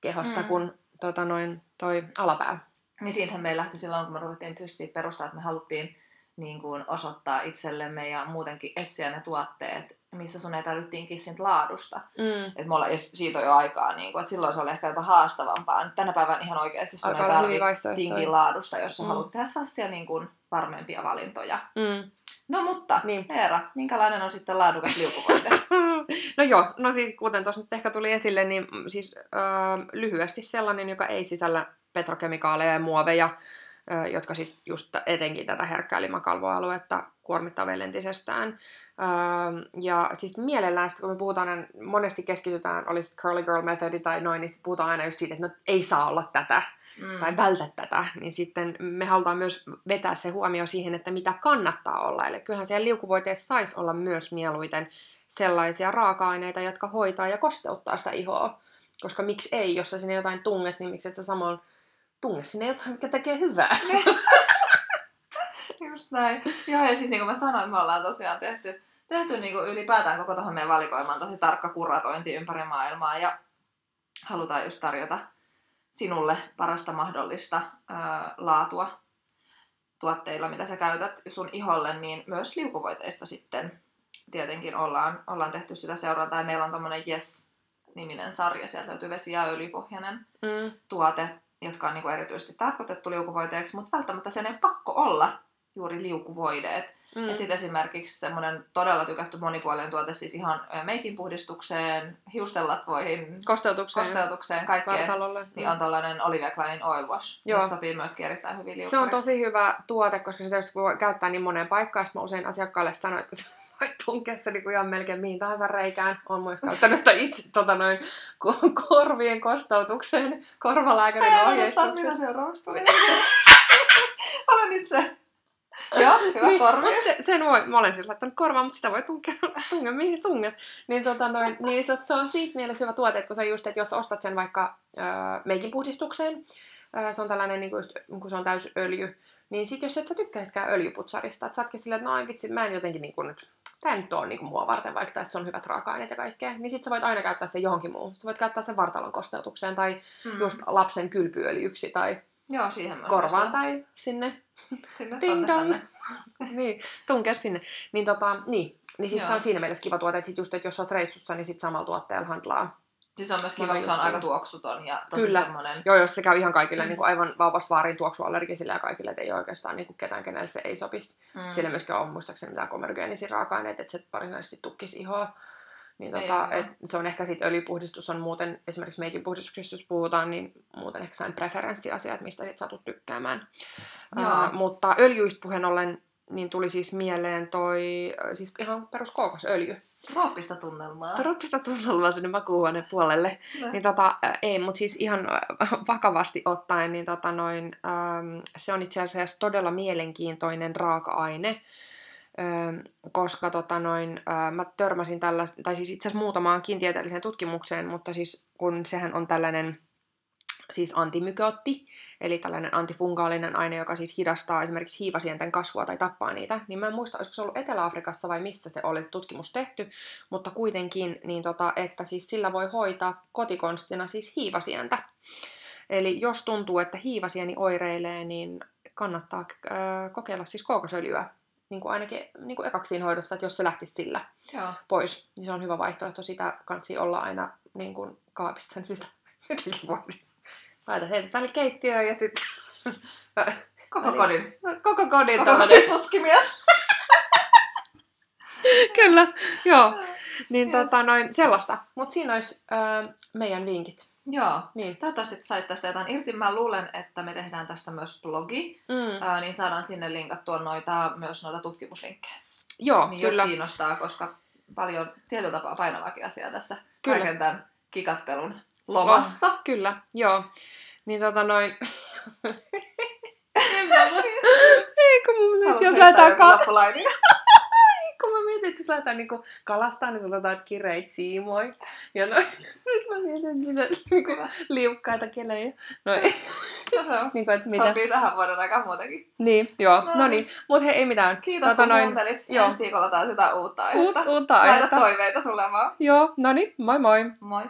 kehosta 0.00 0.40
mm. 0.40 0.48
kuin 0.48 0.72
tota 1.00 1.24
noin, 1.24 1.62
toi 1.78 2.04
alapää. 2.18 2.66
Niin 3.00 3.12
siitähän 3.12 3.42
meillä 3.42 3.60
lähti 3.60 3.76
silloin, 3.76 4.04
kun 4.04 4.12
me 4.12 4.20
ruvettiin 4.20 4.54
perustaa, 4.92 5.26
että 5.26 5.36
me 5.36 5.42
haluttiin 5.42 5.96
niin 6.36 6.60
kuin 6.60 6.84
osoittaa 6.88 7.42
itsellemme 7.42 8.08
ja 8.08 8.24
muutenkin 8.24 8.72
etsiä 8.76 9.10
ne 9.10 9.20
tuotteet, 9.20 9.98
missä 10.12 10.38
sun 10.38 10.54
ei 10.54 10.62
tarvitse 10.62 10.90
tinkiä 10.90 11.16
siitä 11.16 11.42
laadusta. 11.42 12.00
Mm. 12.18 12.52
Et 12.56 12.66
mulla, 12.66 12.88
ja 12.88 12.98
siitä 12.98 13.38
on 13.38 13.44
jo 13.44 13.52
aikaa, 13.52 13.96
niin 13.96 14.12
kuin, 14.12 14.20
että 14.20 14.30
silloin 14.30 14.54
se 14.54 14.60
oli 14.60 14.70
ehkä 14.70 14.88
jopa 14.88 15.02
haastavampaa. 15.02 15.84
Nyt 15.84 15.94
tänä 15.94 16.12
päivänä 16.12 16.40
ihan 16.40 16.60
oikeasti 16.60 16.96
sun 16.96 17.10
Aika 17.10 17.26
ei 17.26 17.60
tarvitse 17.82 18.26
laadusta, 18.26 18.78
jos 18.78 18.96
sä 18.96 19.02
mm. 19.02 19.08
haluat 19.08 19.30
tehdä 19.30 19.46
sellaisia 19.46 19.88
niin 19.88 20.06
kuin 20.06 20.28
varmempia 20.50 21.02
valintoja. 21.02 21.58
Mm. 21.74 22.10
No 22.48 22.62
mutta, 22.62 23.00
niin. 23.04 23.26
Eera, 23.30 23.60
minkälainen 23.74 24.22
on 24.22 24.30
sitten 24.30 24.58
laadukas 24.58 24.96
liukuvoide? 24.96 25.50
no 26.38 26.44
joo, 26.44 26.74
no 26.76 26.92
siis 26.92 27.14
kuten 27.18 27.44
tuossa 27.44 27.60
nyt 27.60 27.72
ehkä 27.72 27.90
tuli 27.90 28.12
esille, 28.12 28.44
niin 28.44 28.66
siis 28.88 29.14
äh, 29.18 29.86
lyhyesti 29.92 30.42
sellainen, 30.42 30.88
joka 30.88 31.06
ei 31.06 31.24
sisällä 31.24 31.66
petrokemikaaleja 31.92 32.72
ja 32.72 32.78
muoveja, 32.78 33.30
jotka 34.12 34.34
sitten 34.34 34.58
just 34.66 34.96
etenkin 35.06 35.46
tätä 35.46 35.64
herkkää 35.64 36.02
limakalvoaluetta 36.02 37.04
kuormittaa 37.22 37.66
vielä 37.66 37.84
entisestään. 37.84 38.58
Ja 39.82 40.10
siis 40.12 40.38
mielellään, 40.38 40.90
kun 41.00 41.10
me 41.10 41.16
puhutaan, 41.16 41.66
monesti 41.84 42.22
keskitytään, 42.22 42.88
olisi 42.88 43.16
curly 43.16 43.42
girl 43.42 43.62
methodi 43.62 44.00
tai 44.00 44.20
noin, 44.20 44.40
niin 44.40 44.50
puhutaan 44.62 44.90
aina 44.90 45.04
just 45.04 45.18
siitä, 45.18 45.34
että 45.34 45.46
no, 45.46 45.54
ei 45.66 45.82
saa 45.82 46.08
olla 46.08 46.30
tätä 46.32 46.62
mm. 47.02 47.18
tai 47.20 47.36
vältä 47.36 47.68
tätä, 47.76 48.04
niin 48.20 48.32
sitten 48.32 48.76
me 48.78 49.04
halutaan 49.04 49.38
myös 49.38 49.64
vetää 49.88 50.14
se 50.14 50.30
huomio 50.30 50.66
siihen, 50.66 50.94
että 50.94 51.10
mitä 51.10 51.34
kannattaa 51.42 52.08
olla. 52.08 52.26
Eli 52.26 52.40
kyllähän 52.40 52.66
siellä 52.66 52.84
liukuvoiteessa 52.84 53.46
saisi 53.46 53.80
olla 53.80 53.92
myös 53.92 54.32
mieluiten 54.32 54.88
sellaisia 55.28 55.90
raaka-aineita, 55.90 56.60
jotka 56.60 56.88
hoitaa 56.88 57.28
ja 57.28 57.38
kosteuttaa 57.38 57.96
sitä 57.96 58.10
ihoa. 58.10 58.58
Koska 59.00 59.22
miksi 59.22 59.48
ei, 59.52 59.74
jos 59.74 59.90
sä 59.90 59.98
sinne 59.98 60.14
jotain 60.14 60.42
tunget, 60.42 60.80
niin 60.80 60.90
miksi 60.90 61.08
et 61.08 61.16
sä 61.16 61.24
samoin 61.24 61.58
tunge 62.22 62.44
sinne 62.44 62.66
jotain, 62.66 62.90
mikä 62.90 63.08
tekee 63.08 63.38
hyvää. 63.38 63.76
Just 65.90 66.10
näin. 66.10 66.42
Joo, 66.66 66.82
ja 66.82 66.96
siis 66.96 67.10
niin 67.10 67.20
kuin 67.20 67.34
mä 67.34 67.40
sanoin, 67.40 67.70
me 67.70 67.80
ollaan 67.80 68.02
tosiaan 68.02 68.40
tehty, 68.40 68.82
tehty 69.08 69.40
niin 69.40 69.54
kuin 69.54 69.68
ylipäätään 69.68 70.18
koko 70.18 70.34
tuohon 70.34 70.54
meidän 70.54 70.68
valikoimaan 70.68 71.20
tosi 71.20 71.38
tarkka 71.38 71.68
kuratointi 71.68 72.34
ympäri 72.34 72.64
maailmaa 72.64 73.18
ja 73.18 73.38
halutaan 74.24 74.64
just 74.64 74.80
tarjota 74.80 75.18
sinulle 75.90 76.36
parasta 76.56 76.92
mahdollista 76.92 77.62
ö, 77.90 77.94
laatua 78.36 79.00
tuotteilla, 79.98 80.48
mitä 80.48 80.66
sä 80.66 80.76
käytät 80.76 81.22
sun 81.28 81.48
iholle, 81.52 81.98
niin 81.98 82.24
myös 82.26 82.56
liukuvoiteista 82.56 83.26
sitten 83.26 83.82
tietenkin 84.30 84.76
ollaan, 84.76 85.24
ollaan 85.26 85.52
tehty 85.52 85.76
sitä 85.76 85.96
seurantaa. 85.96 86.38
Ja 86.38 86.46
meillä 86.46 86.64
on 86.64 86.70
tämmöinen 86.70 87.04
Yes-niminen 87.08 88.32
sarja, 88.32 88.68
sieltä 88.68 88.90
löytyy 88.90 89.10
vesi- 89.10 89.32
ja 89.32 89.44
öljypohjainen 89.44 90.26
mm. 90.42 90.72
tuote, 90.88 91.28
jotka 91.62 91.88
on 91.88 91.94
niin 91.94 92.02
kuin 92.02 92.14
erityisesti 92.14 92.54
tarkoitettu 92.54 93.10
liukuvoiteeksi, 93.10 93.76
mutta 93.76 93.96
välttämättä 93.96 94.30
sen 94.30 94.46
ei 94.46 94.54
pakko 94.60 94.92
olla 94.96 95.38
juuri 95.76 96.02
liukuvoideet. 96.02 96.84
Mm. 97.16 97.28
Et 97.28 97.38
sitten 97.38 97.54
esimerkiksi 97.54 98.20
semmoinen 98.20 98.64
todella 98.72 99.04
tykätty 99.04 99.36
monipuolinen 99.36 99.90
tuote 99.90 100.14
siis 100.14 100.34
ihan 100.34 100.60
meikin 100.84 101.16
puhdistukseen, 101.16 102.18
hiustenlatvoihin, 102.32 103.44
kosteutukseen, 103.44 104.06
kosteutukseen 104.06 104.66
kaikkeen, 104.66 105.08
niin 105.56 105.68
on 105.68 105.78
tällainen 105.78 106.22
Olivia 106.22 106.50
Kleinin 106.50 106.84
Oil 106.84 107.06
Wash, 107.06 107.40
Joo. 107.44 107.62
Se 107.62 107.68
sopii 107.68 107.96
myöskin 107.96 108.26
erittäin 108.26 108.58
hyvin 108.58 108.90
Se 108.90 108.98
on 108.98 109.10
tosi 109.10 109.40
hyvä 109.40 109.76
tuote, 109.86 110.18
koska 110.18 110.44
sitä 110.44 110.56
just 110.56 110.74
voi 110.74 110.96
käyttää 110.96 111.30
niin 111.30 111.42
moneen 111.42 111.68
paikkaan, 111.68 112.06
mä 112.14 112.20
usein 112.20 112.46
asiakkaille 112.46 112.92
sanon, 112.92 113.18
että 113.18 113.30
kun 113.30 113.61
tunkea 114.04 114.36
se 114.36 114.50
niin 114.50 114.70
ihan 114.70 114.88
melkein 114.88 115.20
mihin 115.20 115.38
tahansa 115.38 115.66
reikään. 115.66 116.20
On 116.28 116.42
myös 116.42 116.60
käyttänyt 116.60 116.98
sitä 116.98 117.10
itse 117.10 117.42
tota 117.52 117.74
noin, 117.74 117.98
korvien 118.88 119.40
kostautukseen, 119.40 120.40
korvalääkärin 120.58 121.32
ohjeistuksen. 121.46 121.94
Mitä 121.94 122.16
seuraavaksi 122.16 122.64
tuli? 122.64 122.84
Olen 124.48 124.72
itse 124.72 125.16
Joo, 126.00 126.18
hyvä 126.34 126.46
niin, 126.46 126.58
korvi. 126.58 126.86
Se, 127.04 127.16
sen 127.20 127.44
voi, 127.44 127.66
mä 127.66 127.78
olen 127.78 127.92
siis 127.92 128.08
laittanut 128.08 128.34
korvaan, 128.34 128.66
mutta 128.66 128.76
sitä 128.76 128.90
voi 128.90 129.02
tunkea, 129.02 129.34
tunge 129.70 129.90
mihin 129.90 130.22
tunget. 130.22 130.54
Niin, 130.86 131.04
tota 131.04 131.28
noin, 131.28 131.56
niin 131.60 131.84
se, 131.84 131.96
se, 131.96 132.14
on 132.14 132.28
siitä 132.28 132.56
mielessä 132.56 132.84
hyvä 132.84 132.92
tuote, 132.92 133.18
että 133.18 133.26
kun 133.26 133.36
sä 133.36 133.44
just, 133.44 133.66
että 133.66 133.80
jos 133.80 133.92
ostat 133.92 134.22
sen 134.22 134.36
vaikka 134.36 134.78
äh, 134.98 135.40
meikin 135.44 135.70
puhdistukseen, 135.70 136.44
se 137.12 137.22
on 137.22 137.28
tällainen, 137.28 137.60
niin 137.60 137.70
kuin, 137.70 137.84
kun 138.20 138.30
se 138.30 138.36
on 138.36 138.44
täys 138.44 138.68
öljy, 138.76 139.18
niin 139.50 139.66
sit 139.66 139.82
jos 139.82 139.98
et 139.98 140.08
sä 140.08 140.14
tykkäisikään 140.14 140.72
öljyputsarista, 140.72 141.46
että 141.46 141.56
sä 141.56 141.62
ootkin 141.62 141.80
silleen, 141.80 142.00
että 142.00 142.10
no 142.10 142.28
vitsi, 142.28 142.48
mä 142.48 142.66
en 142.66 142.74
jotenkin 142.74 143.02
niin 143.02 143.14
kuin 143.14 143.28
nyt 143.28 143.50
tämä 143.82 143.96
nyt 143.96 144.12
on 144.12 144.28
niinku 144.28 144.44
mua 144.44 144.66
varten, 144.66 144.94
vaikka 144.94 145.14
tässä 145.14 145.38
on 145.38 145.46
hyvät 145.46 145.66
raaka-aineet 145.66 146.10
ja 146.10 146.16
kaikkea, 146.16 146.58
niin 146.58 146.70
sit 146.70 146.84
sä 146.84 146.90
voit 146.90 147.04
aina 147.04 147.22
käyttää 147.22 147.48
sen 147.48 147.62
johonkin 147.62 147.92
muuhun. 147.92 148.14
Sä 148.14 148.24
voit 148.26 148.38
käyttää 148.38 148.62
sen 148.62 148.76
vartalon 148.76 149.12
kosteutukseen 149.12 149.76
tai 149.76 150.00
Mm. 150.24 150.38
just 150.40 150.56
lapsen 150.66 151.10
kylpyöljyksi 151.10 151.90
tai 151.90 152.20
Joo, 152.48 152.70
siihen 152.70 152.98
korvaan 153.08 153.52
tai 153.52 153.84
sinne 153.94 154.42
Sinne, 154.98 155.20
Ding 155.20 155.46
dong. 155.46 155.74
niin, 156.56 156.82
tunkea 157.06 157.34
sinne. 157.34 157.60
Niin, 157.92 158.04
tota, 158.04 158.34
niin. 158.46 158.78
niin 158.98 159.10
siis 159.10 159.22
se 159.22 159.28
Joo. 159.28 159.36
on 159.36 159.42
siinä 159.42 159.60
mielessä 159.60 159.82
kiva 159.82 159.98
tuote, 159.98 160.18
että 160.18 160.26
sit 160.26 160.38
just, 160.38 160.54
että 160.54 160.68
jos 160.68 160.80
olet 160.80 160.90
reissussa, 160.90 161.34
niin 161.34 161.44
sit 161.44 161.60
samalla 161.60 161.86
tuotteella 161.86 162.26
handlaa. 162.26 162.81
Siis 163.16 163.30
on 163.30 163.40
myös 163.40 163.54
Kiva 163.54 163.82
se 163.82 163.90
on 163.90 164.00
aika 164.00 164.20
tuoksuton 164.20 164.86
ja 164.86 165.02
tosi 165.10 165.22
Kyllä. 165.26 165.42
semmoinen... 165.42 165.82
Joo, 165.84 165.96
jos 165.96 166.14
se 166.14 166.22
käy 166.22 166.38
ihan 166.38 166.50
Mm. 166.50 166.54
kaikille 166.54 166.86
niin 166.86 166.96
kuin 166.96 167.06
aivan 167.06 167.34
vauvasta 167.38 167.74
vaariin 167.74 167.96
tuoksuallergisille 167.96 168.72
ja 168.72 168.78
kaikille, 168.78 169.10
että 169.10 169.22
ei 169.22 169.32
oikeastaan 169.32 169.76
niin 169.76 169.86
kuin 169.86 169.96
ketään, 169.96 170.22
kenelle 170.22 170.46
se 170.46 170.60
ei 170.64 170.76
sopisi. 170.76 171.20
Mm. 171.34 171.52
Sillä 171.52 171.70
myöskään 171.70 172.00
ole 172.00 172.10
muistaakseni 172.10 172.50
mitään 172.50 172.68
komerogeenisia 172.68 173.28
raaka-aineita, 173.30 173.82
että 173.82 173.92
se 173.92 174.04
varsinaisesti 174.12 174.58
tukkisi 174.62 174.98
ihoa. 174.98 175.28
Niin 175.98 176.16
Ei 176.16 176.22
tota, 176.22 176.46
ole. 176.46 176.58
et 176.58 176.66
se 176.84 176.96
on 176.96 177.06
ehkä 177.06 177.26
sitten 177.26 177.48
öljypuhdistus 177.48 178.10
on 178.10 178.20
muuten, 178.20 178.60
esimerkiksi 178.68 179.00
meikin 179.00 179.22
puhdistuksessa 179.22 179.76
jos 179.76 179.84
puhutaan, 179.88 180.30
niin 180.30 180.52
muuten 180.76 181.02
ehkä 181.02 181.16
sellainen 181.16 181.36
preferenssiasia, 181.36 182.14
että 182.14 182.24
mistä 182.24 182.44
sit 182.44 182.58
satut 182.58 182.84
tykkäämään. 182.84 183.48
Joo. 184.16 184.44
Uh, 184.46 184.52
mutta 184.52 184.96
öljyistä 184.98 185.40
puheen 185.42 185.64
ollen, 185.64 186.02
niin 186.30 186.50
tuli 186.50 186.70
siis 186.70 186.92
mieleen 186.92 187.48
toi, 187.48 188.14
ö, 188.24 188.34
siis 188.34 188.54
ihan 188.58 188.88
perus 188.88 189.10
kookosöljy. 189.10 189.82
Trooppista 190.06 190.56
tunnelmaa. 190.56 191.14
Troppista 191.14 191.58
tunnelmaa 191.58 192.12
sinne 192.12 192.28
makuuhuoneen 192.28 192.86
puolelle. 192.90 193.38
Näin. 193.60 193.72
Niin 193.72 193.82
tota, 193.82 194.06
ä, 194.24 194.38
ei, 194.42 194.58
mutta 194.58 194.78
siis 194.78 194.96
ihan 194.96 195.28
ä, 195.30 195.40
vakavasti 195.88 196.42
ottaen, 196.44 196.92
niin 196.92 197.04
tota 197.04 197.32
noin, 197.32 197.64
äm, 197.64 198.42
se 198.56 198.72
on 198.72 198.82
itse 198.82 199.00
asiassa 199.00 199.38
todella 199.38 199.70
mielenkiintoinen 199.70 200.76
raaka-aine, 200.76 201.62
äm, 202.40 202.82
koska 203.12 203.50
tota 203.50 203.78
noin, 203.78 204.20
ä, 204.28 204.50
mä 204.50 204.64
törmäsin 204.76 205.20
tällä, 205.20 205.44
tai 205.62 205.76
siis 205.76 205.90
itse 205.90 206.08
asiassa 206.08 206.24
muutamaankin 206.24 206.78
tieteelliseen 206.78 207.22
tutkimukseen, 207.22 207.86
mutta 207.86 208.12
siis 208.12 208.46
kun 208.58 208.86
sehän 208.86 209.14
on 209.14 209.26
tällainen 209.26 209.78
siis 210.72 210.92
antimykootti, 210.96 211.86
eli 212.20 212.38
tällainen 212.38 212.74
antifungaalinen 212.74 213.56
aine, 213.56 213.76
joka 213.76 213.96
siis 213.96 214.18
hidastaa 214.18 214.62
esimerkiksi 214.62 215.00
hiivasienten 215.00 215.52
kasvua 215.52 215.86
tai 215.86 215.96
tappaa 215.96 216.32
niitä, 216.32 216.60
niin 216.68 216.78
mä 216.78 216.86
en 216.86 216.94
muista, 216.94 217.18
olisiko 217.18 217.34
se 217.34 217.42
ollut 217.42 217.56
Etelä-Afrikassa 217.56 218.28
vai 218.28 218.40
missä 218.40 218.70
se 218.70 218.80
oli 218.82 219.02
se 219.02 219.08
tutkimus 219.08 219.52
tehty, 219.52 219.90
mutta 220.30 220.50
kuitenkin, 220.50 221.20
niin 221.24 221.42
tota, 221.42 221.72
että 221.76 222.04
siis 222.04 222.26
sillä 222.26 222.52
voi 222.52 222.66
hoitaa 222.66 223.26
kotikonstina 223.32 224.06
siis 224.06 224.36
hiivasientä. 224.36 224.98
Eli 225.90 226.20
jos 226.20 226.42
tuntuu, 226.42 226.78
että 226.78 226.98
hiivasieni 226.98 227.54
oireilee, 227.56 228.24
niin 228.24 228.60
kannattaa 228.94 229.40
äh, 229.40 230.12
kokeilla 230.12 230.44
siis 230.44 230.62
kookosöljyä, 230.62 231.24
niin 231.68 231.80
kuin 231.80 231.92
ainakin 231.92 232.20
niin 232.38 232.56
kuin 232.56 232.66
ekaksi 232.66 232.88
siinä 232.88 233.04
hoidossa, 233.04 233.34
että 233.34 233.44
jos 233.46 233.56
se 233.56 233.64
lähtisi 233.64 233.94
sillä 233.94 234.24
Joo. 234.52 234.72
pois, 234.88 235.30
niin 235.36 235.44
se 235.44 235.52
on 235.52 235.62
hyvä 235.62 235.78
vaihtoehto. 235.78 236.22
Sitä 236.22 236.58
kansi 236.64 236.98
olla 236.98 237.18
aina 237.18 237.58
niin 237.74 237.94
kuin 237.94 238.18
kaapissa, 238.32 238.80
niin 238.80 238.86
sitä 238.86 239.06
voisi 239.88 240.31
laita 240.86 241.06
heitä 241.06 241.28
tälle 241.28 241.48
keittiöön 241.48 242.06
ja 242.06 242.14
sitten 242.14 242.44
Koko 243.90 244.08
Eli- 244.08 244.16
kodin. 244.16 244.54
koko 244.82 245.06
kodin 245.10 245.38
Koko 245.38 245.56
kodin 245.58 245.82
putkimies. 245.90 246.64
Kyllä, 248.96 249.26
joo. 249.64 250.02
Niin 250.48 250.74
Yes. 250.74 250.84
tota 250.90 251.02
noin, 251.02 251.32
sellaista. 251.32 251.78
Mutta 251.94 252.12
siinä 252.12 252.34
olisi 252.34 252.64
ö, 252.72 253.12
meidän 253.32 253.66
vinkit. 253.66 254.08
Joo. 254.26 254.60
Niin. 254.74 254.96
Toivottavasti 254.96 255.36
sait 255.40 255.68
tästä 255.68 255.86
jotain 255.86 256.08
irti. 256.10 256.32
Mä 256.32 256.54
luulen, 256.54 256.90
että 256.92 257.22
me 257.22 257.34
tehdään 257.34 257.66
tästä 257.66 257.90
myös 257.90 258.20
blogi, 258.22 258.82
Mm. 258.88 259.22
ää, 259.22 259.40
niin 259.40 259.54
saadaan 259.54 259.84
sinne 259.84 260.12
linkattua 260.12 260.58
noita, 260.58 261.12
myös 261.16 261.42
noita 261.44 261.58
tutkimuslinkkejä. 261.60 262.34
Joo, 262.78 263.08
Niin 263.10 263.20
kyllä. 263.20 263.42
jos 263.42 263.48
kiinnostaa, 263.48 263.96
koska 263.96 264.34
paljon 264.74 265.12
tietyllä 265.28 265.52
tapaa 265.52 265.76
painavakin 265.76 266.26
asiaa 266.26 266.50
tässä 266.50 266.76
Kyllä. 267.02 267.18
kaiken 267.18 267.38
tämän 267.38 267.66
kikattelun 267.90 268.60
lomassa. 268.88 269.50
Kyllä, 269.64 269.96
joo. 270.14 270.44
Niin 271.06 271.20
tota 271.20 271.42
noin... 271.42 271.76
Ei, 274.96 275.22
kun 275.26 275.34
mun 275.38 275.50
mielestä, 275.50 275.66
haluat 275.68 275.82
jos 275.82 275.96
lähdetään 275.96 276.36
ka- 276.36 276.58
kun 278.22 278.32
mä 278.32 278.44
mietin, 278.44 278.68
että 278.68 278.80
jos 278.82 278.88
lähdetään 278.88 279.16
niinku 279.16 279.44
kalastaa, 279.64 280.10
niin 280.10 280.20
sanotaan, 280.22 280.52
että 280.54 280.64
kireit 280.64 281.08
siimoi. 281.08 281.72
Ja 282.14 282.26
no, 282.26 282.36
sit 282.84 283.08
mä 283.10 283.18
mietin, 283.22 283.46
että 283.50 283.82
mitä 283.82 284.00
niinku, 284.10 284.30
liukkaita 284.68 285.26
kelejä. 285.26 285.72
No, 286.04 286.14
ei, 286.14 286.34
niinku, 287.34 287.50
että 287.50 287.68
mitä. 287.68 287.86
Sopii 287.88 288.08
tähän 288.08 288.36
vuoden 288.36 288.58
aikaan 288.58 288.86
muutenkin. 288.86 289.32
Niin, 289.38 289.74
joo, 289.78 290.00
No 290.00 290.10
no 290.14 290.28
niin. 290.28 290.30
niin. 290.30 290.48
Mut 290.68 290.82
hei, 290.82 290.94
ei 290.94 291.06
mitään. 291.06 291.40
Kiitos 291.42 291.68
Tota 291.68 291.82
kun 291.82 291.88
noin, 291.88 292.02
kuuntelit. 292.04 292.46
joo. 292.48 292.66
Ensi 292.66 292.82
viikolla 292.82 293.10
taas 293.10 293.28
jotain 293.28 293.54
uutta 293.54 293.82
Uut, 293.94 294.16
aihetta. 294.16 294.30
uutta 294.32 294.54
Laita 294.54 294.72
aihetta. 294.74 294.96
toiveita 294.96 295.42
tulemaan. 295.42 295.92
Joo, 295.98 296.34
no 296.36 296.52
niin, 296.52 296.74
moi 296.78 296.98
moi. 296.98 297.24
Moi. 297.40 297.62